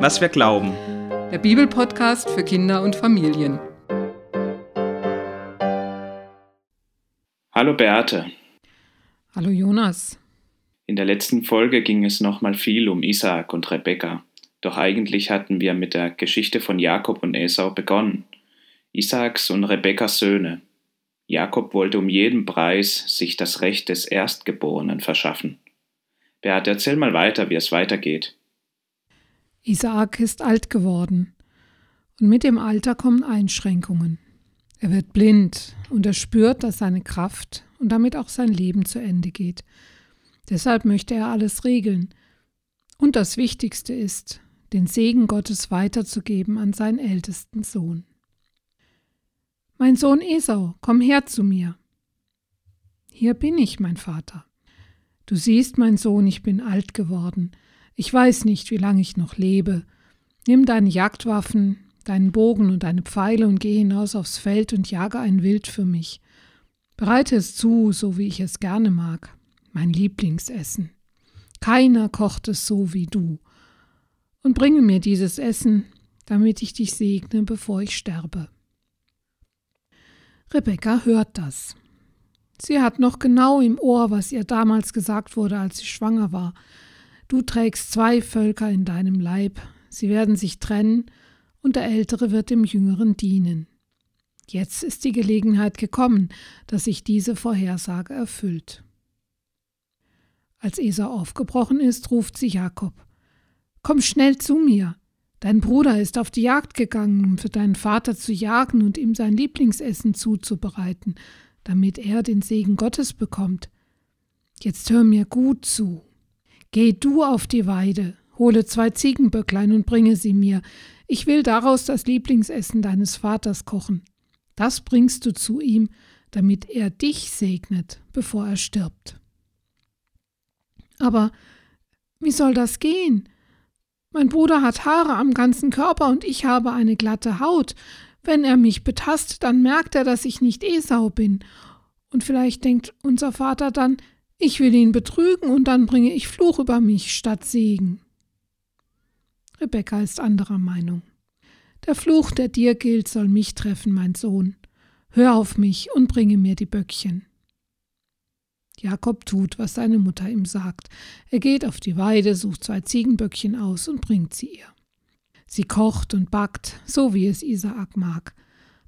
was 0.00 0.20
wir 0.20 0.28
glauben. 0.28 0.72
Der 1.32 1.38
Bibelpodcast 1.38 2.30
für 2.30 2.44
Kinder 2.44 2.82
und 2.82 2.94
Familien. 2.94 3.58
Hallo 7.52 7.74
Beate. 7.74 8.26
Hallo 9.34 9.50
Jonas. 9.50 10.18
In 10.86 10.94
der 10.94 11.04
letzten 11.04 11.42
Folge 11.42 11.82
ging 11.82 12.04
es 12.04 12.20
nochmal 12.20 12.54
viel 12.54 12.88
um 12.88 13.02
Isaak 13.02 13.52
und 13.52 13.68
Rebekka. 13.70 14.22
Doch 14.60 14.76
eigentlich 14.76 15.30
hatten 15.30 15.60
wir 15.60 15.74
mit 15.74 15.94
der 15.94 16.10
Geschichte 16.10 16.60
von 16.60 16.78
Jakob 16.78 17.22
und 17.22 17.34
Esau 17.34 17.70
begonnen. 17.70 18.24
Isaaks 18.92 19.50
und 19.50 19.64
Rebekkas 19.64 20.18
Söhne. 20.18 20.60
Jakob 21.26 21.74
wollte 21.74 21.98
um 21.98 22.08
jeden 22.08 22.46
Preis 22.46 23.04
sich 23.08 23.36
das 23.36 23.60
Recht 23.60 23.88
des 23.88 24.06
Erstgeborenen 24.06 25.00
verschaffen. 25.00 25.58
Beate, 26.40 26.70
erzähl 26.70 26.96
mal 26.96 27.12
weiter, 27.12 27.50
wie 27.50 27.56
es 27.56 27.72
weitergeht. 27.72 28.37
Isaak 29.68 30.18
ist 30.18 30.40
alt 30.40 30.70
geworden 30.70 31.34
und 32.18 32.28
mit 32.28 32.42
dem 32.42 32.56
Alter 32.56 32.94
kommen 32.94 33.22
Einschränkungen. 33.22 34.18
Er 34.78 34.90
wird 34.90 35.12
blind 35.12 35.74
und 35.90 36.06
er 36.06 36.14
spürt, 36.14 36.62
dass 36.62 36.78
seine 36.78 37.02
Kraft 37.02 37.64
und 37.78 37.90
damit 37.90 38.16
auch 38.16 38.30
sein 38.30 38.48
Leben 38.48 38.86
zu 38.86 38.98
Ende 38.98 39.30
geht. 39.30 39.64
Deshalb 40.48 40.86
möchte 40.86 41.14
er 41.14 41.26
alles 41.26 41.64
regeln. 41.64 42.08
Und 42.96 43.14
das 43.14 43.36
Wichtigste 43.36 43.92
ist, 43.92 44.40
den 44.72 44.86
Segen 44.86 45.26
Gottes 45.26 45.70
weiterzugeben 45.70 46.56
an 46.56 46.72
seinen 46.72 46.98
ältesten 46.98 47.62
Sohn. 47.62 48.04
Mein 49.76 49.96
Sohn 49.96 50.22
Esau, 50.22 50.76
komm 50.80 51.02
her 51.02 51.26
zu 51.26 51.44
mir. 51.44 51.76
Hier 53.10 53.34
bin 53.34 53.58
ich, 53.58 53.80
mein 53.80 53.98
Vater. 53.98 54.46
Du 55.26 55.36
siehst, 55.36 55.76
mein 55.76 55.98
Sohn, 55.98 56.26
ich 56.26 56.42
bin 56.42 56.62
alt 56.62 56.94
geworden. 56.94 57.52
Ich 58.00 58.14
weiß 58.14 58.44
nicht, 58.44 58.70
wie 58.70 58.76
lange 58.76 59.00
ich 59.00 59.16
noch 59.16 59.38
lebe. 59.38 59.84
Nimm 60.46 60.66
deine 60.66 60.88
Jagdwaffen, 60.88 61.78
deinen 62.04 62.30
Bogen 62.30 62.70
und 62.70 62.84
deine 62.84 63.02
Pfeile 63.02 63.48
und 63.48 63.58
geh 63.58 63.76
hinaus 63.76 64.14
aufs 64.14 64.38
Feld 64.38 64.72
und 64.72 64.88
jage 64.88 65.18
ein 65.18 65.42
Wild 65.42 65.66
für 65.66 65.84
mich. 65.84 66.20
Bereite 66.96 67.34
es 67.34 67.56
zu, 67.56 67.90
so 67.90 68.16
wie 68.16 68.28
ich 68.28 68.38
es 68.38 68.60
gerne 68.60 68.92
mag, 68.92 69.36
mein 69.72 69.92
Lieblingsessen. 69.92 70.90
Keiner 71.60 72.08
kocht 72.08 72.46
es 72.46 72.68
so 72.68 72.94
wie 72.94 73.06
du. 73.06 73.40
Und 74.44 74.54
bringe 74.54 74.80
mir 74.80 75.00
dieses 75.00 75.40
Essen, 75.40 75.84
damit 76.24 76.62
ich 76.62 76.74
dich 76.74 76.92
segne, 76.92 77.42
bevor 77.42 77.82
ich 77.82 77.96
sterbe. 77.96 78.48
Rebecca 80.54 81.04
hört 81.04 81.36
das. 81.36 81.74
Sie 82.62 82.80
hat 82.80 83.00
noch 83.00 83.18
genau 83.18 83.60
im 83.60 83.76
Ohr, 83.76 84.12
was 84.12 84.30
ihr 84.30 84.44
damals 84.44 84.92
gesagt 84.92 85.36
wurde, 85.36 85.58
als 85.58 85.78
sie 85.78 85.86
schwanger 85.86 86.30
war. 86.30 86.54
Du 87.28 87.42
trägst 87.42 87.92
zwei 87.92 88.22
Völker 88.22 88.70
in 88.70 88.86
deinem 88.86 89.20
Leib, 89.20 89.60
sie 89.90 90.08
werden 90.08 90.36
sich 90.36 90.58
trennen, 90.58 91.06
und 91.60 91.76
der 91.76 91.84
Ältere 91.84 92.30
wird 92.30 92.48
dem 92.48 92.64
Jüngeren 92.64 93.16
dienen. 93.16 93.66
Jetzt 94.48 94.82
ist 94.82 95.04
die 95.04 95.12
Gelegenheit 95.12 95.76
gekommen, 95.76 96.30
dass 96.66 96.84
sich 96.84 97.04
diese 97.04 97.36
Vorhersage 97.36 98.14
erfüllt. 98.14 98.82
Als 100.58 100.78
Esau 100.78 101.08
aufgebrochen 101.08 101.80
ist, 101.80 102.10
ruft 102.10 102.38
sie 102.38 102.48
Jakob. 102.48 102.94
Komm 103.82 104.00
schnell 104.00 104.38
zu 104.38 104.56
mir. 104.56 104.96
Dein 105.40 105.60
Bruder 105.60 106.00
ist 106.00 106.16
auf 106.18 106.30
die 106.30 106.42
Jagd 106.42 106.74
gegangen, 106.74 107.24
um 107.24 107.38
für 107.38 107.50
deinen 107.50 107.76
Vater 107.76 108.16
zu 108.16 108.32
jagen 108.32 108.82
und 108.82 108.96
ihm 108.96 109.14
sein 109.14 109.36
Lieblingsessen 109.36 110.14
zuzubereiten, 110.14 111.14
damit 111.62 111.98
er 111.98 112.22
den 112.22 112.40
Segen 112.40 112.76
Gottes 112.76 113.12
bekommt. 113.12 113.68
Jetzt 114.60 114.90
hör 114.90 115.04
mir 115.04 115.26
gut 115.26 115.64
zu. 115.64 116.07
Geh 116.70 116.92
du 116.92 117.22
auf 117.22 117.46
die 117.46 117.66
Weide, 117.66 118.16
hole 118.38 118.64
zwei 118.64 118.90
Ziegenböcklein 118.90 119.72
und 119.72 119.86
bringe 119.86 120.16
sie 120.16 120.34
mir. 120.34 120.62
Ich 121.06 121.26
will 121.26 121.42
daraus 121.42 121.84
das 121.84 122.06
Lieblingsessen 122.06 122.82
deines 122.82 123.16
Vaters 123.16 123.64
kochen. 123.64 124.04
Das 124.56 124.82
bringst 124.82 125.24
du 125.24 125.32
zu 125.32 125.60
ihm, 125.60 125.88
damit 126.30 126.68
er 126.68 126.90
dich 126.90 127.30
segnet, 127.30 128.00
bevor 128.12 128.46
er 128.46 128.56
stirbt. 128.56 129.18
Aber 130.98 131.30
wie 132.20 132.32
soll 132.32 132.54
das 132.54 132.78
gehen? 132.80 133.28
Mein 134.10 134.28
Bruder 134.28 134.62
hat 134.62 134.84
Haare 134.84 135.14
am 135.14 135.32
ganzen 135.32 135.70
Körper 135.70 136.08
und 136.08 136.24
ich 136.24 136.44
habe 136.44 136.72
eine 136.72 136.96
glatte 136.96 137.40
Haut. 137.40 137.74
Wenn 138.22 138.44
er 138.44 138.56
mich 138.56 138.84
betastet, 138.84 139.42
dann 139.42 139.62
merkt 139.62 139.94
er, 139.94 140.04
dass 140.04 140.24
ich 140.24 140.40
nicht 140.40 140.64
Esau 140.64 141.08
bin. 141.08 141.40
Und 142.10 142.24
vielleicht 142.24 142.64
denkt 142.64 142.94
unser 143.02 143.32
Vater 143.32 143.70
dann, 143.70 143.98
ich 144.38 144.60
will 144.60 144.74
ihn 144.74 144.92
betrügen 144.92 145.50
und 145.50 145.64
dann 145.64 145.86
bringe 145.86 146.12
ich 146.14 146.28
Fluch 146.28 146.58
über 146.58 146.80
mich 146.80 147.14
statt 147.14 147.44
Segen. 147.44 148.00
Rebecca 149.60 150.00
ist 150.00 150.20
anderer 150.20 150.58
Meinung. 150.58 151.02
Der 151.86 151.94
Fluch, 151.94 152.30
der 152.30 152.48
dir 152.48 152.74
gilt, 152.74 153.08
soll 153.08 153.28
mich 153.28 153.54
treffen, 153.54 153.92
mein 153.92 154.14
Sohn. 154.14 154.56
Hör 155.10 155.34
auf 155.34 155.58
mich 155.58 155.88
und 155.94 156.06
bringe 156.06 156.36
mir 156.36 156.54
die 156.54 156.66
Böckchen. 156.66 157.24
Jakob 158.78 159.26
tut, 159.26 159.58
was 159.58 159.74
seine 159.74 159.98
Mutter 159.98 160.28
ihm 160.28 160.44
sagt. 160.44 160.88
Er 161.30 161.40
geht 161.40 161.64
auf 161.64 161.80
die 161.80 161.96
Weide, 161.96 162.36
sucht 162.36 162.62
zwei 162.62 162.80
Ziegenböckchen 162.80 163.56
aus 163.56 163.88
und 163.88 164.00
bringt 164.00 164.34
sie 164.34 164.58
ihr. 164.58 164.66
Sie 165.46 165.64
kocht 165.64 166.14
und 166.14 166.30
backt, 166.30 166.80
so 166.84 167.14
wie 167.14 167.26
es 167.26 167.42
Isaak 167.42 167.96
mag. 167.96 168.34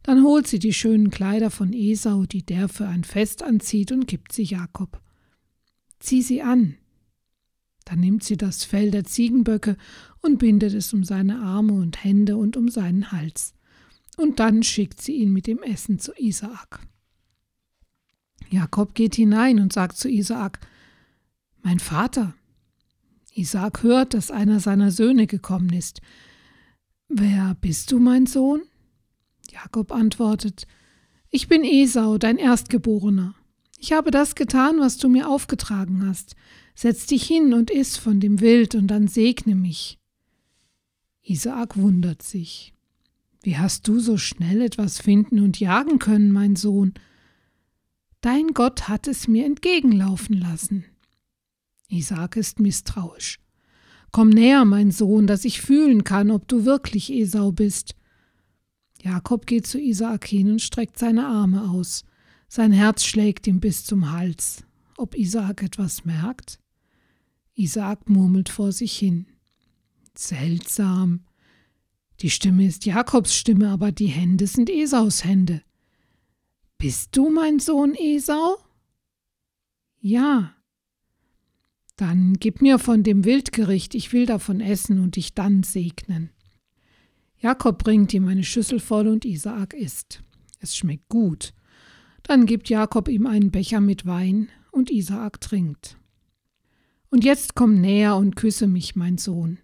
Dann 0.03 0.23
holt 0.23 0.47
sie 0.47 0.59
die 0.59 0.73
schönen 0.73 1.11
Kleider 1.11 1.51
von 1.51 1.73
Esau, 1.73 2.27
die 2.27 2.45
der 2.45 2.69
für 2.69 2.87
ein 2.87 3.03
Fest 3.03 3.43
anzieht, 3.43 3.91
und 3.91 4.07
gibt 4.07 4.33
sie 4.33 4.45
Jakob. 4.45 5.01
Zieh 6.01 6.23
sie 6.23 6.43
an. 6.43 6.77
Dann 7.85 8.01
nimmt 8.01 8.25
sie 8.25 8.37
das 8.37 8.65
Fell 8.65 8.91
der 8.91 9.05
Ziegenböcke 9.05 9.77
und 10.21 10.39
bindet 10.39 10.75
es 10.75 10.93
um 10.93 11.05
seine 11.05 11.41
Arme 11.41 11.75
und 11.75 12.03
Hände 12.03 12.37
und 12.37 12.57
um 12.57 12.69
seinen 12.69 13.13
Hals. 13.13 13.55
Und 14.17 14.39
dann 14.39 14.63
schickt 14.63 15.01
sie 15.01 15.15
ihn 15.15 15.33
mit 15.33 15.47
dem 15.47 15.63
Essen 15.63 15.99
zu 15.99 16.13
Isaak. 16.17 16.81
Jakob 18.49 18.95
geht 18.95 19.15
hinein 19.15 19.61
und 19.61 19.73
sagt 19.73 19.97
zu 19.97 20.09
Isaak, 20.09 20.61
Mein 21.63 21.79
Vater. 21.79 22.35
Isaak 23.35 23.83
hört, 23.83 24.15
dass 24.15 24.31
einer 24.31 24.61
seiner 24.61 24.91
Söhne 24.91 25.27
gekommen 25.27 25.73
ist. 25.73 26.01
Wer 27.09 27.57
bist 27.61 27.93
du, 27.93 27.99
mein 27.99 28.27
Sohn? 28.27 28.63
Jakob 29.51 29.93
antwortet, 29.93 30.67
Ich 31.31 31.49
bin 31.49 31.65
Esau, 31.65 32.19
dein 32.19 32.39
Erstgeborener. 32.39 33.35
Ich 33.83 33.93
habe 33.93 34.11
das 34.11 34.35
getan, 34.35 34.79
was 34.79 34.99
du 34.99 35.09
mir 35.09 35.27
aufgetragen 35.27 36.07
hast. 36.07 36.37
Setz 36.75 37.07
dich 37.07 37.25
hin 37.25 37.55
und 37.55 37.71
iss 37.71 37.97
von 37.97 38.21
dem 38.21 38.41
Wild 38.41 38.75
und 38.75 38.89
dann 38.89 39.09
segne 39.09 39.55
mich. 39.55 39.99
Isaak 41.23 41.79
wundert 41.79 42.23
sich. 42.23 42.75
Wie 43.43 43.57
hast 43.57 43.89
du 43.89 43.99
so 43.99 44.19
schnell 44.19 44.61
etwas 44.61 45.01
finden 45.01 45.41
und 45.41 45.59
jagen 45.59 45.99
können, 45.99 46.31
mein 46.31 46.57
Sohn? 46.57 46.93
Dein 48.21 48.49
Gott 48.49 48.87
hat 48.87 49.09
es 49.09 49.29
mir 49.29 49.47
entgegenlaufen 49.47 50.39
lassen. 50.39 50.85
Isaak 51.89 52.37
ist 52.37 52.61
misstrauisch. 52.61 53.41
Komm 54.13 54.29
näher, 54.29 54.67
mein 54.67 54.91
Sohn, 54.91 55.27
dass 55.27 55.47
ich 55.47 55.63
fühlen 55.63 56.05
kann, 56.05 56.31
ob 56.31 56.47
du 56.49 56.67
wirklich 56.67 57.11
Esau 57.11 57.51
bist. 57.51 57.95
Jakob 59.03 59.47
geht 59.47 59.67
zu 59.67 59.81
Isaak 59.81 60.27
hin 60.27 60.51
und 60.51 60.61
streckt 60.61 60.99
seine 60.99 61.27
Arme 61.27 61.71
aus. 61.71 62.05
Sein 62.53 62.73
Herz 62.73 63.05
schlägt 63.05 63.47
ihm 63.47 63.61
bis 63.61 63.85
zum 63.85 64.11
Hals. 64.11 64.65
Ob 64.97 65.15
Isaak 65.15 65.63
etwas 65.63 66.05
merkt? 66.05 66.59
Isaak 67.55 68.11
murmelt 68.11 68.49
vor 68.49 68.73
sich 68.73 68.99
hin. 68.99 69.27
Seltsam. 70.17 71.21
Die 72.19 72.29
Stimme 72.29 72.67
ist 72.67 72.87
Jakobs 72.87 73.37
Stimme, 73.37 73.69
aber 73.69 73.93
die 73.93 74.09
Hände 74.09 74.49
sind 74.49 74.69
Esaus 74.69 75.23
Hände. 75.23 75.63
Bist 76.77 77.17
du 77.17 77.31
mein 77.31 77.61
Sohn 77.61 77.95
Esau? 77.95 78.57
Ja. 80.01 80.53
Dann 81.95 82.33
gib 82.41 82.63
mir 82.63 82.81
von 82.81 83.05
dem 83.05 83.25
Wildgericht, 83.25 83.95
ich 83.95 84.13
will 84.13 84.27
davon 84.27 84.61
essen 84.61 84.99
und 84.99 85.15
dich 85.15 85.35
dann 85.35 85.63
segnen. 85.63 86.31
Jakob 87.39 87.79
bringt 87.85 88.13
ihm 88.13 88.27
eine 88.27 88.43
Schüssel 88.43 88.81
voll 88.81 89.07
und 89.07 89.25
Isaak 89.25 89.73
isst. 89.73 90.25
Es 90.59 90.75
schmeckt 90.75 91.09
gut. 91.09 91.55
Dann 92.23 92.47
gibt 92.47 92.69
Jakob 92.69 93.09
ihm 93.09 93.27
einen 93.27 93.51
Becher 93.51 93.81
mit 93.81 94.07
Wein 94.07 94.49
und 94.71 94.91
Isaak 94.91 95.41
trinkt. 95.41 95.97
Und 97.09 97.25
jetzt 97.25 97.55
komm 97.55 97.81
näher 97.81 98.17
und 98.17 98.37
küsse 98.37 98.67
mich, 98.67 98.95
mein 98.95 99.19
Sohn. 99.19 99.59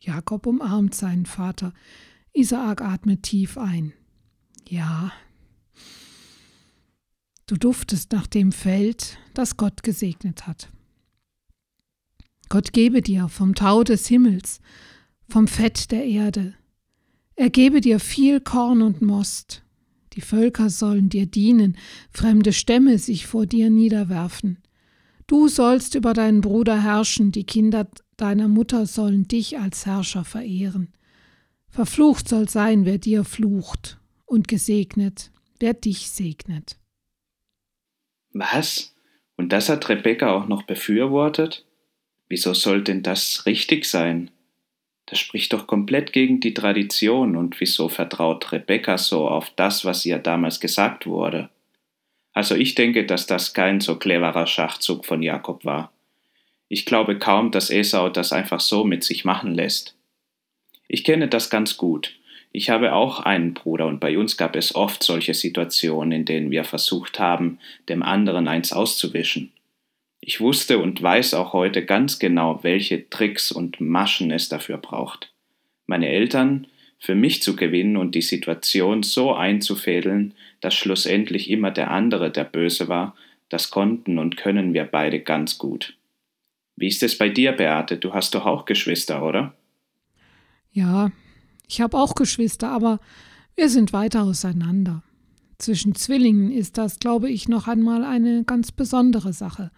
Jakob 0.00 0.46
umarmt 0.46 0.94
seinen 0.94 1.26
Vater. 1.26 1.74
Isaak 2.32 2.80
atmet 2.80 3.22
tief 3.22 3.58
ein. 3.58 3.92
Ja, 4.66 5.12
du 7.46 7.56
duftest 7.56 8.12
nach 8.12 8.26
dem 8.26 8.52
Feld, 8.52 9.18
das 9.34 9.56
Gott 9.56 9.82
gesegnet 9.82 10.46
hat. 10.46 10.70
Gott 12.48 12.72
gebe 12.72 13.02
dir 13.02 13.28
vom 13.28 13.54
Tau 13.54 13.82
des 13.82 14.06
Himmels, 14.06 14.60
vom 15.28 15.48
Fett 15.48 15.90
der 15.90 16.04
Erde. 16.04 16.54
Er 17.34 17.50
gebe 17.50 17.80
dir 17.80 18.00
viel 18.00 18.40
Korn 18.40 18.82
und 18.82 19.02
Most, 19.02 19.64
die 20.14 20.20
Völker 20.20 20.70
sollen 20.70 21.08
dir 21.08 21.26
dienen, 21.26 21.76
fremde 22.10 22.52
Stämme 22.52 22.98
sich 22.98 23.26
vor 23.26 23.46
dir 23.46 23.70
niederwerfen. 23.70 24.58
Du 25.26 25.48
sollst 25.48 25.94
über 25.94 26.12
deinen 26.12 26.40
Bruder 26.40 26.82
herrschen, 26.82 27.30
die 27.30 27.44
Kinder 27.44 27.88
deiner 28.16 28.48
Mutter 28.48 28.86
sollen 28.86 29.28
dich 29.28 29.58
als 29.58 29.86
Herrscher 29.86 30.24
verehren. 30.24 30.92
Verflucht 31.68 32.28
soll 32.28 32.48
sein, 32.48 32.84
wer 32.84 32.98
dir 32.98 33.24
flucht, 33.24 33.98
und 34.26 34.48
gesegnet, 34.48 35.30
wer 35.60 35.74
dich 35.74 36.10
segnet. 36.10 36.78
Was? 38.32 38.94
Und 39.36 39.52
das 39.52 39.68
hat 39.68 39.88
Rebecca 39.88 40.32
auch 40.32 40.48
noch 40.48 40.64
befürwortet? 40.64 41.64
Wieso 42.28 42.54
soll 42.54 42.82
denn 42.82 43.02
das 43.02 43.46
richtig 43.46 43.84
sein? 43.86 44.30
Das 45.10 45.18
spricht 45.18 45.52
doch 45.52 45.66
komplett 45.66 46.12
gegen 46.12 46.38
die 46.38 46.54
Tradition 46.54 47.34
und 47.34 47.58
wieso 47.58 47.88
vertraut 47.88 48.52
Rebecca 48.52 48.96
so 48.96 49.26
auf 49.26 49.50
das, 49.56 49.84
was 49.84 50.06
ihr 50.06 50.18
damals 50.18 50.60
gesagt 50.60 51.04
wurde? 51.04 51.50
Also 52.32 52.54
ich 52.54 52.76
denke, 52.76 53.04
dass 53.04 53.26
das 53.26 53.52
kein 53.52 53.80
so 53.80 53.96
cleverer 53.96 54.46
Schachzug 54.46 55.04
von 55.04 55.20
Jakob 55.20 55.64
war. 55.64 55.92
Ich 56.68 56.86
glaube 56.86 57.18
kaum, 57.18 57.50
dass 57.50 57.70
Esau 57.70 58.08
das 58.08 58.32
einfach 58.32 58.60
so 58.60 58.84
mit 58.84 59.02
sich 59.02 59.24
machen 59.24 59.52
lässt. 59.52 59.96
Ich 60.86 61.02
kenne 61.02 61.26
das 61.26 61.50
ganz 61.50 61.76
gut. 61.76 62.14
Ich 62.52 62.70
habe 62.70 62.92
auch 62.92 63.18
einen 63.18 63.52
Bruder 63.52 63.88
und 63.88 63.98
bei 63.98 64.16
uns 64.16 64.36
gab 64.36 64.54
es 64.54 64.76
oft 64.76 65.02
solche 65.02 65.34
Situationen, 65.34 66.12
in 66.12 66.24
denen 66.24 66.52
wir 66.52 66.62
versucht 66.62 67.18
haben, 67.18 67.58
dem 67.88 68.04
anderen 68.04 68.46
eins 68.46 68.72
auszuwischen. 68.72 69.50
Ich 70.20 70.40
wusste 70.40 70.78
und 70.78 71.02
weiß 71.02 71.34
auch 71.34 71.52
heute 71.52 71.84
ganz 71.84 72.18
genau, 72.18 72.62
welche 72.62 73.08
Tricks 73.08 73.50
und 73.50 73.80
Maschen 73.80 74.30
es 74.30 74.48
dafür 74.48 74.76
braucht. 74.76 75.32
Meine 75.86 76.08
Eltern 76.08 76.66
für 76.98 77.14
mich 77.14 77.42
zu 77.42 77.56
gewinnen 77.56 77.96
und 77.96 78.14
die 78.14 78.22
Situation 78.22 79.02
so 79.02 79.34
einzufädeln, 79.34 80.34
dass 80.60 80.74
schlussendlich 80.74 81.48
immer 81.48 81.70
der 81.70 81.90
andere 81.90 82.30
der 82.30 82.44
Böse 82.44 82.88
war, 82.88 83.16
das 83.48 83.70
konnten 83.70 84.18
und 84.18 84.36
können 84.36 84.74
wir 84.74 84.84
beide 84.84 85.20
ganz 85.20 85.56
gut. 85.56 85.96
Wie 86.76 86.88
ist 86.88 87.02
es 87.02 87.16
bei 87.16 87.30
dir, 87.30 87.52
Beate? 87.52 87.96
Du 87.96 88.12
hast 88.12 88.34
doch 88.34 88.44
auch 88.44 88.66
Geschwister, 88.66 89.24
oder? 89.24 89.54
Ja, 90.72 91.10
ich 91.66 91.80
habe 91.80 91.96
auch 91.96 92.14
Geschwister, 92.14 92.68
aber 92.68 93.00
wir 93.56 93.68
sind 93.68 93.92
weiter 93.92 94.22
auseinander. 94.22 95.02
Zwischen 95.58 95.94
Zwillingen 95.94 96.50
ist 96.50 96.78
das, 96.78 96.98
glaube 96.98 97.30
ich, 97.30 97.48
noch 97.48 97.66
einmal 97.66 98.04
eine 98.04 98.44
ganz 98.44 98.72
besondere 98.72 99.32
Sache. 99.32 99.70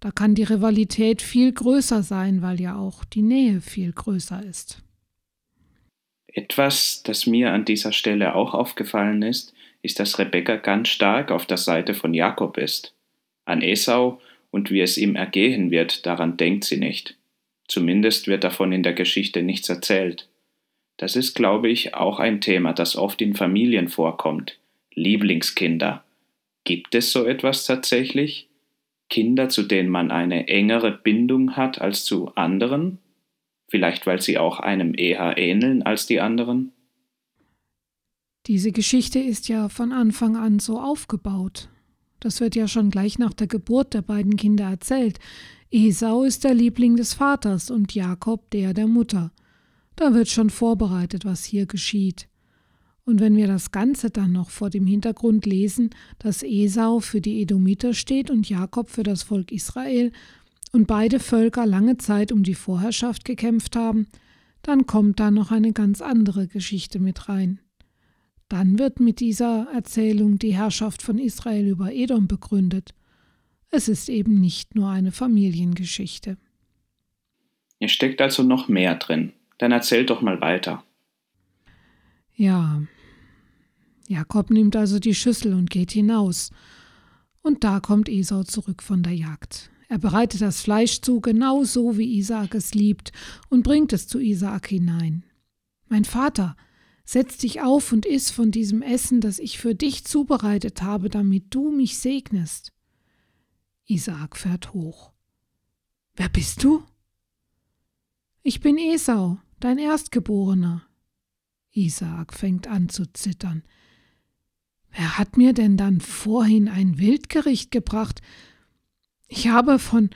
Da 0.00 0.10
kann 0.12 0.34
die 0.34 0.44
Rivalität 0.44 1.22
viel 1.22 1.52
größer 1.52 2.02
sein, 2.02 2.40
weil 2.42 2.60
ja 2.60 2.76
auch 2.76 3.04
die 3.04 3.22
Nähe 3.22 3.60
viel 3.60 3.92
größer 3.92 4.44
ist. 4.44 4.82
Etwas, 6.28 7.02
das 7.02 7.26
mir 7.26 7.52
an 7.52 7.64
dieser 7.64 7.92
Stelle 7.92 8.34
auch 8.34 8.54
aufgefallen 8.54 9.22
ist, 9.22 9.54
ist, 9.82 9.98
dass 9.98 10.18
Rebekka 10.18 10.56
ganz 10.56 10.88
stark 10.88 11.30
auf 11.30 11.46
der 11.46 11.56
Seite 11.56 11.94
von 11.94 12.14
Jakob 12.14 12.58
ist. 12.58 12.94
An 13.44 13.62
Esau 13.62 14.20
und 14.50 14.70
wie 14.70 14.80
es 14.80 14.98
ihm 14.98 15.16
ergehen 15.16 15.70
wird, 15.70 16.06
daran 16.06 16.36
denkt 16.36 16.64
sie 16.64 16.78
nicht. 16.78 17.16
Zumindest 17.66 18.28
wird 18.28 18.44
davon 18.44 18.72
in 18.72 18.82
der 18.82 18.94
Geschichte 18.94 19.42
nichts 19.42 19.68
erzählt. 19.68 20.28
Das 20.96 21.16
ist, 21.16 21.34
glaube 21.34 21.68
ich, 21.68 21.94
auch 21.94 22.18
ein 22.18 22.40
Thema, 22.40 22.72
das 22.72 22.96
oft 22.96 23.20
in 23.20 23.34
Familien 23.34 23.88
vorkommt. 23.88 24.58
Lieblingskinder. 24.94 26.04
Gibt 26.64 26.94
es 26.94 27.12
so 27.12 27.24
etwas 27.24 27.66
tatsächlich? 27.66 28.47
Kinder, 29.08 29.48
zu 29.48 29.62
denen 29.62 29.88
man 29.88 30.10
eine 30.10 30.48
engere 30.48 30.92
Bindung 30.92 31.56
hat 31.56 31.80
als 31.80 32.04
zu 32.04 32.34
anderen? 32.34 32.98
Vielleicht 33.68 34.06
weil 34.06 34.20
sie 34.20 34.38
auch 34.38 34.60
einem 34.60 34.94
eher 34.96 35.36
ähneln 35.36 35.82
als 35.82 36.06
die 36.06 36.20
anderen? 36.20 36.72
Diese 38.46 38.72
Geschichte 38.72 39.18
ist 39.18 39.48
ja 39.48 39.68
von 39.68 39.92
Anfang 39.92 40.36
an 40.36 40.58
so 40.58 40.80
aufgebaut. 40.80 41.68
Das 42.20 42.40
wird 42.40 42.56
ja 42.56 42.66
schon 42.66 42.90
gleich 42.90 43.18
nach 43.18 43.34
der 43.34 43.46
Geburt 43.46 43.94
der 43.94 44.02
beiden 44.02 44.36
Kinder 44.36 44.64
erzählt. 44.64 45.18
Esau 45.70 46.22
ist 46.22 46.44
der 46.44 46.54
Liebling 46.54 46.96
des 46.96 47.14
Vaters 47.14 47.70
und 47.70 47.94
Jakob 47.94 48.50
der 48.50 48.72
der 48.72 48.86
Mutter. 48.86 49.32
Da 49.96 50.14
wird 50.14 50.28
schon 50.28 50.48
vorbereitet, 50.48 51.24
was 51.24 51.44
hier 51.44 51.66
geschieht. 51.66 52.28
Und 53.08 53.20
wenn 53.20 53.38
wir 53.38 53.46
das 53.46 53.70
Ganze 53.70 54.10
dann 54.10 54.32
noch 54.32 54.50
vor 54.50 54.68
dem 54.68 54.86
Hintergrund 54.86 55.46
lesen, 55.46 55.88
dass 56.18 56.42
Esau 56.42 57.00
für 57.00 57.22
die 57.22 57.40
Edomiter 57.40 57.94
steht 57.94 58.28
und 58.28 58.50
Jakob 58.50 58.90
für 58.90 59.02
das 59.02 59.22
Volk 59.22 59.50
Israel 59.50 60.12
und 60.72 60.86
beide 60.86 61.18
Völker 61.18 61.64
lange 61.64 61.96
Zeit 61.96 62.32
um 62.32 62.42
die 62.42 62.54
Vorherrschaft 62.54 63.24
gekämpft 63.24 63.76
haben, 63.76 64.08
dann 64.60 64.84
kommt 64.84 65.20
da 65.20 65.30
noch 65.30 65.50
eine 65.50 65.72
ganz 65.72 66.02
andere 66.02 66.48
Geschichte 66.48 66.98
mit 66.98 67.30
rein. 67.30 67.60
Dann 68.50 68.78
wird 68.78 69.00
mit 69.00 69.20
dieser 69.20 69.68
Erzählung 69.72 70.38
die 70.38 70.54
Herrschaft 70.54 71.00
von 71.00 71.18
Israel 71.18 71.66
über 71.66 71.90
Edom 71.90 72.28
begründet. 72.28 72.92
Es 73.70 73.88
ist 73.88 74.10
eben 74.10 74.38
nicht 74.38 74.74
nur 74.74 74.90
eine 74.90 75.12
Familiengeschichte. 75.12 76.36
Hier 77.78 77.88
steckt 77.88 78.20
also 78.20 78.42
noch 78.42 78.68
mehr 78.68 78.96
drin. 78.96 79.32
Dann 79.56 79.72
erzählt 79.72 80.10
doch 80.10 80.20
mal 80.20 80.42
weiter. 80.42 80.84
Ja, 82.36 82.82
Jakob 84.08 84.50
nimmt 84.50 84.74
also 84.74 84.98
die 84.98 85.14
Schüssel 85.14 85.52
und 85.52 85.68
geht 85.68 85.92
hinaus. 85.92 86.50
Und 87.42 87.62
da 87.62 87.78
kommt 87.78 88.08
Esau 88.08 88.42
zurück 88.42 88.82
von 88.82 89.02
der 89.02 89.14
Jagd. 89.14 89.70
Er 89.88 89.98
bereitet 89.98 90.40
das 90.40 90.62
Fleisch 90.62 91.02
zu, 91.02 91.20
genau 91.20 91.64
so 91.64 91.98
wie 91.98 92.16
Isaak 92.18 92.54
es 92.54 92.72
liebt, 92.72 93.12
und 93.50 93.62
bringt 93.62 93.92
es 93.92 94.08
zu 94.08 94.18
Isaak 94.18 94.66
hinein. 94.66 95.24
Mein 95.88 96.06
Vater, 96.06 96.56
setz 97.04 97.36
dich 97.36 97.60
auf 97.60 97.92
und 97.92 98.06
iss 98.06 98.30
von 98.30 98.50
diesem 98.50 98.80
Essen, 98.80 99.20
das 99.20 99.38
ich 99.38 99.58
für 99.58 99.74
dich 99.74 100.04
zubereitet 100.04 100.82
habe, 100.82 101.10
damit 101.10 101.54
du 101.54 101.70
mich 101.70 101.98
segnest. 101.98 102.72
Isaak 103.86 104.36
fährt 104.36 104.72
hoch. 104.72 105.12
Wer 106.16 106.30
bist 106.30 106.64
du? 106.64 106.82
Ich 108.42 108.60
bin 108.60 108.78
Esau, 108.78 109.38
dein 109.60 109.78
Erstgeborener. 109.78 110.82
Isaak 111.72 112.32
fängt 112.32 112.66
an 112.66 112.88
zu 112.88 113.10
zittern. 113.12 113.62
Wer 114.90 115.18
hat 115.18 115.36
mir 115.36 115.52
denn 115.52 115.76
dann 115.76 116.00
vorhin 116.00 116.68
ein 116.68 116.98
Wildgericht 116.98 117.70
gebracht? 117.70 118.20
Ich 119.28 119.48
habe 119.48 119.78
von, 119.78 120.10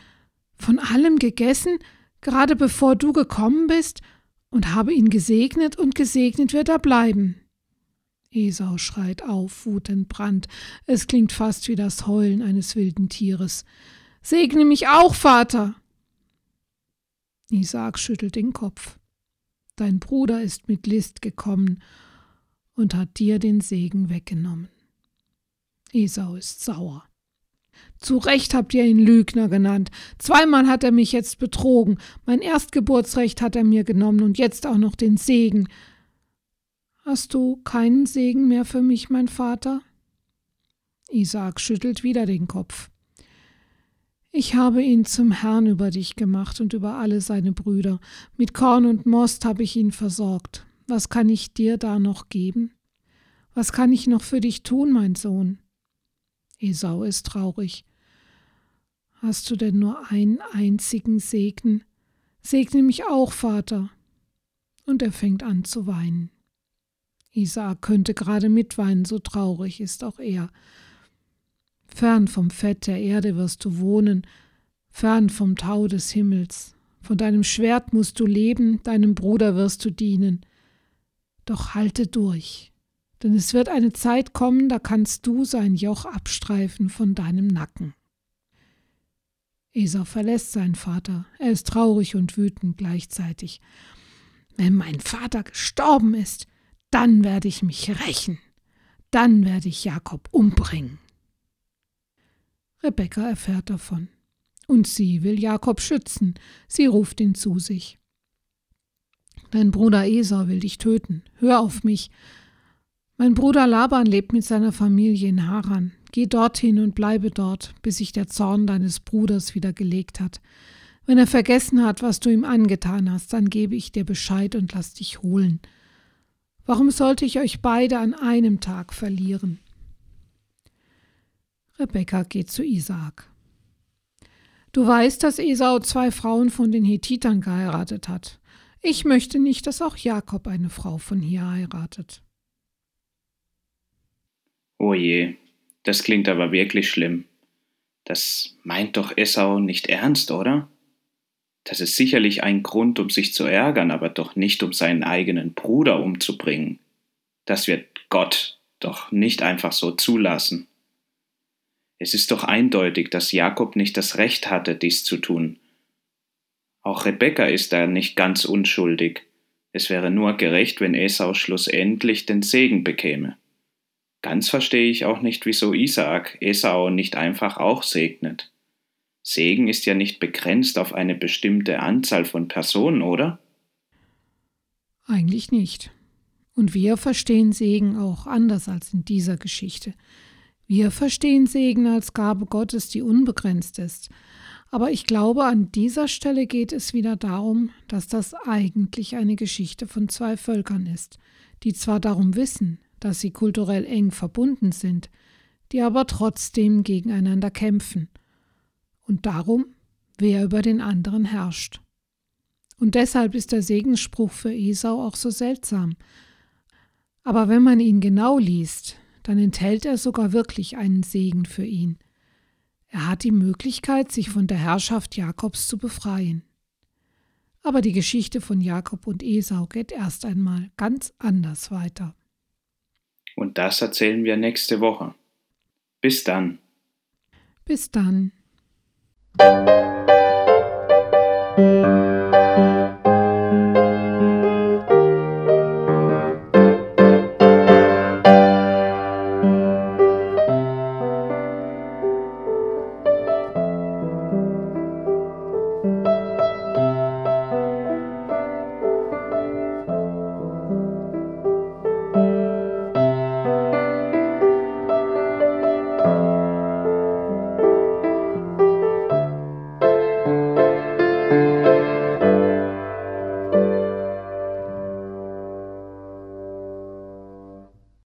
von 0.55 0.79
allem 0.79 1.19
gegessen, 1.19 1.79
gerade 2.21 2.57
bevor 2.57 2.97
du 2.97 3.13
gekommen 3.13 3.67
bist, 3.67 4.01
und 4.51 4.75
habe 4.75 4.93
ihn 4.93 5.09
gesegnet, 5.09 5.77
und 5.77 5.95
gesegnet 5.95 6.53
wird 6.53 6.69
er 6.69 6.79
bleiben. 6.79 7.37
Esau 8.31 8.79
schreit 8.79 9.23
auf, 9.23 9.67
wutentbrannt. 9.67 10.47
Es 10.87 11.07
klingt 11.07 11.33
fast 11.33 11.69
wie 11.69 11.77
das 11.77 12.07
Heulen 12.07 12.43
eines 12.43 12.77
wilden 12.77 13.09
Tieres. 13.09 13.65
Segne 14.23 14.65
mich 14.65 14.89
auch, 14.89 15.15
Vater! 15.15 15.75
Isaak 17.51 17.99
schüttelt 17.99 18.35
den 18.35 18.53
Kopf. 18.53 18.99
Dein 19.77 19.99
Bruder 19.99 20.43
ist 20.43 20.69
mit 20.69 20.87
List 20.87 21.23
gekommen 21.23 21.83
und 22.75 22.95
hat 22.95 23.19
dir 23.19 23.39
den 23.39 23.61
Segen 23.61 24.09
weggenommen. 24.09 24.69
Esau 25.93 26.37
ist 26.37 26.65
sauer. 26.65 27.05
Zu 27.99 28.19
Recht 28.19 28.55
habt 28.55 28.75
ihr 28.75 28.85
ihn 28.85 28.99
Lügner 28.99 29.49
genannt. 29.49 29.91
Zweimal 30.19 30.67
hat 30.67 30.85
er 30.85 30.93
mich 30.93 31.13
jetzt 31.13 31.39
betrogen. 31.39 31.99
Mein 32.27 32.41
Erstgeburtsrecht 32.41 33.41
hat 33.41 33.57
er 33.57 33.65
mir 33.65 33.85
genommen 33.85 34.23
und 34.23 34.39
jetzt 34.39 34.67
auch 34.67 34.79
noch 34.79 34.97
den 34.97 35.17
Segen. 35.17 35.69
Hast 37.05 37.35
du 37.35 37.57
keinen 37.65 38.07
Segen 38.07 38.49
mehr 38.49 38.65
für 38.65 38.83
mich, 38.83 39.11
mein 39.11 39.29
Vater? 39.29 39.83
Isaak 41.11 41.61
schüttelt 41.61 42.03
wieder 42.03 42.27
den 42.27 42.49
Kopf. 42.49 42.91
Ich 44.31 44.55
habe 44.55 44.83
ihn 44.83 45.05
zum 45.05 45.31
Herrn 45.31 45.67
über 45.67 45.91
dich 45.91 46.17
gemacht 46.17 46.61
und 46.61 46.73
über 46.73 46.95
alle 46.95 47.21
seine 47.21 47.53
Brüder. 47.53 48.01
Mit 48.37 48.55
Korn 48.55 48.87
und 48.87 49.05
Most 49.05 49.45
habe 49.45 49.63
ich 49.63 49.77
ihn 49.77 49.93
versorgt. 49.93 50.67
Was 50.93 51.09
kann 51.09 51.31
ich 51.31 51.55
dir 51.55 51.79
da 51.79 51.99
noch 51.99 52.29
geben? 52.29 52.75
Was 53.55 53.73
kann 53.73 53.95
ich 53.95 54.07
noch 54.09 54.21
für 54.21 54.41
dich 54.41 54.63
tun, 54.63 54.93
mein 54.93 55.15
Sohn? 55.15 55.59
Esau 56.59 57.03
ist 57.03 57.25
traurig. 57.25 57.87
Hast 59.15 59.51
du 59.51 59.57
denn 59.57 59.79
nur 59.79 60.11
einen 60.11 60.39
einzigen 60.53 61.19
Segen? 61.19 61.83
Segne 62.43 62.83
mich 62.83 63.05
auch, 63.05 63.33
Vater. 63.33 63.89
Und 64.85 65.01
er 65.01 65.13
fängt 65.13 65.43
an 65.43 65.65
zu 65.65 65.87
weinen. 65.87 66.31
Isaak 67.33 67.81
könnte 67.81 68.13
gerade 68.13 68.51
mitweinen, 68.51 69.07
so 69.07 69.19
traurig 69.19 69.81
ist 69.81 70.05
auch 70.05 70.19
er. 70.19 70.51
Fern 71.87 72.29
vom 72.29 72.51
Fett 72.51 72.87
der 72.87 73.01
Erde 73.01 73.35
wirst 73.37 73.65
du 73.65 73.79
wohnen, 73.79 74.27
fern 74.91 75.31
vom 75.31 75.57
Tau 75.57 75.89
des 75.89 76.11
Himmels. 76.11 76.75
Von 77.01 77.17
deinem 77.17 77.45
Schwert 77.45 77.95
musst 77.95 78.21
du 78.21 78.27
leben, 78.27 78.83
deinem 78.83 79.15
Bruder 79.15 79.57
wirst 79.57 79.87
du 79.87 79.91
dienen. 79.91 80.45
Doch 81.53 81.75
halte 81.75 82.07
durch, 82.07 82.73
denn 83.23 83.35
es 83.35 83.53
wird 83.53 83.69
eine 83.69 83.93
Zeit 83.93 84.33
kommen, 84.33 84.71
da 84.71 84.79
kannst 84.79 85.27
du 85.27 85.45
sein 85.45 85.75
Joch 85.75 86.07
abstreifen 86.07 86.89
von 86.89 87.15
deinem 87.15 87.47
Nacken. 87.47 87.93
Esau 89.75 90.07
verlässt 90.07 90.53
seinen 90.53 90.77
Vater. 90.77 91.27
Er 91.39 91.51
ist 91.51 91.67
traurig 91.67 92.17
und 92.17 92.39
wütend 92.39 92.79
gleichzeitig. 92.79 93.61
Wenn 94.57 94.75
mein 94.75 94.99
Vater 95.01 95.43
gestorben 95.43 96.15
ist, 96.15 96.47
dann 96.91 97.23
werde 97.23 97.49
ich 97.49 97.63
mich 97.63 97.91
rächen. 98.07 98.39
Dann 99.11 99.45
werde 99.45 99.69
ich 99.69 99.85
Jakob 99.85 100.31
umbringen. 100.31 101.01
Rebekka 102.83 103.29
erfährt 103.29 103.69
davon. 103.69 104.09
Und 104.69 104.87
sie 104.87 105.23
will 105.23 105.39
Jakob 105.39 105.83
schützen, 105.83 106.33
sie 106.67 106.87
ruft 106.87 107.21
ihn 107.21 107.35
zu 107.35 107.59
sich. 107.59 107.99
Dein 109.53 109.71
Bruder 109.71 110.07
Esau 110.07 110.49
will 110.49 110.61
dich 110.61 110.79
töten, 110.79 111.23
hör 111.35 111.61
auf 111.61 111.85
mich. 111.85 112.11
Mein 113.19 113.35
Bruder 113.35 113.67
Laban 113.67 114.07
lebt 114.07 114.33
mit 114.33 114.45
seiner 114.45 114.73
Familie 114.73 115.29
in 115.29 115.47
Haran. 115.47 115.93
Geh 116.11 116.27
dorthin 116.27 116.79
und 116.79 116.95
bleibe 116.95 117.31
dort, 117.31 117.75
bis 117.83 117.99
sich 117.99 118.13
der 118.13 118.29
Zorn 118.29 118.67
deines 118.67 118.99
Bruders 118.99 119.55
wieder 119.55 119.75
gelegt 119.75 120.21
hat. 120.21 120.41
Wenn 121.05 121.19
er 121.19 121.27
vergessen 121.27 121.85
hat, 121.85 122.03
was 122.03 122.19
du 122.19 122.31
ihm 122.31 122.45
angetan 122.45 123.13
hast, 123.13 123.35
dann 123.35 123.51
gebe 123.51 123.77
ich 123.77 123.93
dir 123.93 124.05
Bescheid 124.05 124.55
und 124.55 124.73
lass 124.73 124.95
dich 124.95 125.23
holen. 125.23 125.61
Warum 126.65 126.91
sollte 126.91 127.27
ich 127.27 127.39
euch 127.39 127.61
beide 127.61 127.99
an 127.99 128.15
einem 128.15 128.61
Tag 128.61 128.95
verlieren? 128.95 129.59
Rebekka 131.79 132.23
geht 132.23 132.51
zu 132.51 132.65
Isaak. 132.65 133.31
Du 134.73 134.87
weißt, 134.87 135.23
dass 135.23 135.39
Esau 135.39 135.79
zwei 135.81 136.11
Frauen 136.11 136.49
von 136.49 136.73
den 136.73 136.87
Hethitern 136.87 137.43
geheiratet 137.43 138.09
hat. 138.09 138.39
Ich 138.83 139.05
möchte 139.05 139.39
nicht, 139.39 139.69
dass 139.69 139.81
auch 139.81 139.97
Jakob 139.97 140.49
eine 140.49 140.69
Frau 140.69 140.99
von 140.99 141.21
hier 141.21 141.49
heiratet. 141.49 142.21
Oh 144.77 144.93
je, 144.93 145.37
das 145.85 146.03
klingt 146.03 146.29
aber 146.29 146.51
wirklich 146.51 146.91
schlimm. 146.91 147.27
Das 148.05 148.57
meint 148.65 148.97
doch 148.97 149.17
Esau 149.17 149.61
nicht 149.61 149.87
ernst, 149.87 150.33
oder? 150.33 150.69
Das 151.63 151.81
ist 151.81 151.95
sicherlich 151.95 152.43
ein 152.43 152.65
Grund, 152.65 152.99
um 152.99 153.09
sich 153.09 153.33
zu 153.33 153.45
ärgern, 153.45 153.93
aber 153.93 154.09
doch 154.09 154.35
nicht, 154.35 154.65
um 154.65 154.73
seinen 154.73 155.05
eigenen 155.05 155.55
Bruder 155.55 156.03
umzubringen. 156.03 156.81
Das 157.45 157.69
wird 157.69 157.87
Gott 158.09 158.59
doch 158.81 159.13
nicht 159.13 159.43
einfach 159.43 159.71
so 159.71 159.93
zulassen. 159.93 160.67
Es 161.99 162.15
ist 162.15 162.33
doch 162.33 162.43
eindeutig, 162.43 163.11
dass 163.11 163.31
Jakob 163.31 163.77
nicht 163.77 163.97
das 163.97 164.19
Recht 164.19 164.51
hatte, 164.51 164.75
dies 164.75 165.05
zu 165.05 165.19
tun. 165.19 165.61
Auch 166.83 167.07
Rebekka 167.07 167.45
ist 167.45 167.73
da 167.73 167.87
nicht 167.87 168.17
ganz 168.17 168.45
unschuldig. 168.45 169.23
Es 169.73 169.89
wäre 169.89 170.11
nur 170.11 170.37
gerecht, 170.37 170.81
wenn 170.81 170.95
Esau 170.95 171.33
schlussendlich 171.35 172.27
den 172.27 172.43
Segen 172.43 172.85
bekäme. 172.85 173.37
Ganz 174.21 174.49
verstehe 174.49 174.91
ich 174.91 175.05
auch 175.05 175.21
nicht, 175.21 175.47
wieso 175.47 175.73
Isaak 175.73 176.39
Esau 176.41 176.91
nicht 176.91 177.17
einfach 177.17 177.57
auch 177.57 177.83
segnet. 177.83 178.53
Segen 179.23 179.69
ist 179.69 179.87
ja 179.87 179.95
nicht 179.95 180.21
begrenzt 180.21 180.79
auf 180.79 180.93
eine 180.93 181.15
bestimmte 181.15 181.79
Anzahl 181.79 182.25
von 182.25 182.49
Personen, 182.49 183.03
oder? 183.03 183.39
Eigentlich 185.07 185.51
nicht. 185.53 185.91
Und 186.55 186.75
wir 186.75 186.97
verstehen 186.97 187.53
Segen 187.53 187.97
auch 187.97 188.27
anders 188.27 188.69
als 188.69 188.93
in 188.93 189.05
dieser 189.05 189.37
Geschichte. 189.37 189.95
Wir 190.67 190.91
verstehen 190.91 191.47
Segen 191.47 191.87
als 191.87 192.13
Gabe 192.13 192.47
Gottes, 192.47 192.89
die 192.89 193.03
unbegrenzt 193.03 193.79
ist. 193.79 194.11
Aber 194.73 194.91
ich 194.91 195.07
glaube, 195.07 195.45
an 195.45 195.71
dieser 195.71 196.09
Stelle 196.09 196.47
geht 196.47 196.73
es 196.73 196.93
wieder 196.93 197.15
darum, 197.15 197.71
dass 197.87 198.09
das 198.09 198.35
eigentlich 198.35 199.15
eine 199.15 199.37
Geschichte 199.37 199.87
von 199.87 200.09
zwei 200.09 200.37
Völkern 200.37 200.87
ist, 200.87 201.19
die 201.63 201.73
zwar 201.73 202.01
darum 202.01 202.35
wissen, 202.35 202.81
dass 202.99 203.21
sie 203.21 203.31
kulturell 203.31 203.85
eng 203.85 204.11
verbunden 204.11 204.73
sind, 204.73 205.09
die 205.71 205.83
aber 205.83 206.09
trotzdem 206.09 206.83
gegeneinander 206.83 207.53
kämpfen– 207.53 208.09
und 209.07 209.27
darum, 209.27 209.67
wer 210.19 210.45
über 210.45 210.63
den 210.63 210.81
anderen 210.81 211.25
herrscht. 211.25 211.81
Und 212.79 212.95
deshalb 212.95 213.35
ist 213.35 213.53
der 213.53 213.63
Segensspruch 213.63 214.31
für 214.31 214.53
Esau 214.53 215.07
auch 215.07 215.17
so 215.17 215.31
seltsam. 215.31 215.97
Aber 217.23 217.49
wenn 217.49 217.63
man 217.63 217.79
ihn 217.79 218.01
genau 218.01 218.39
liest, 218.39 218.97
dann 219.23 219.39
enthält 219.39 219.85
er 219.85 219.99
sogar 219.99 220.33
wirklich 220.33 220.77
einen 220.77 221.03
Segen 221.03 221.45
für 221.45 221.65
ihn. 221.65 221.99
Er 222.93 223.09
hat 223.09 223.25
die 223.25 223.31
Möglichkeit, 223.33 224.13
sich 224.13 224.29
von 224.29 224.47
der 224.47 224.59
Herrschaft 224.59 225.17
Jakobs 225.17 225.67
zu 225.67 225.79
befreien. 225.79 226.43
Aber 227.63 227.81
die 227.81 227.93
Geschichte 227.93 228.43
von 228.43 228.61
Jakob 228.61 229.07
und 229.07 229.23
Esau 229.23 229.67
geht 229.67 229.93
erst 229.93 230.27
einmal 230.27 230.71
ganz 230.77 231.15
anders 231.19 231.71
weiter. 231.71 232.15
Und 233.35 233.57
das 233.57 233.81
erzählen 233.81 234.25
wir 234.25 234.37
nächste 234.37 234.81
Woche. 234.81 235.15
Bis 236.03 236.23
dann. 236.23 236.59
Bis 237.65 237.91
dann. 237.91 238.33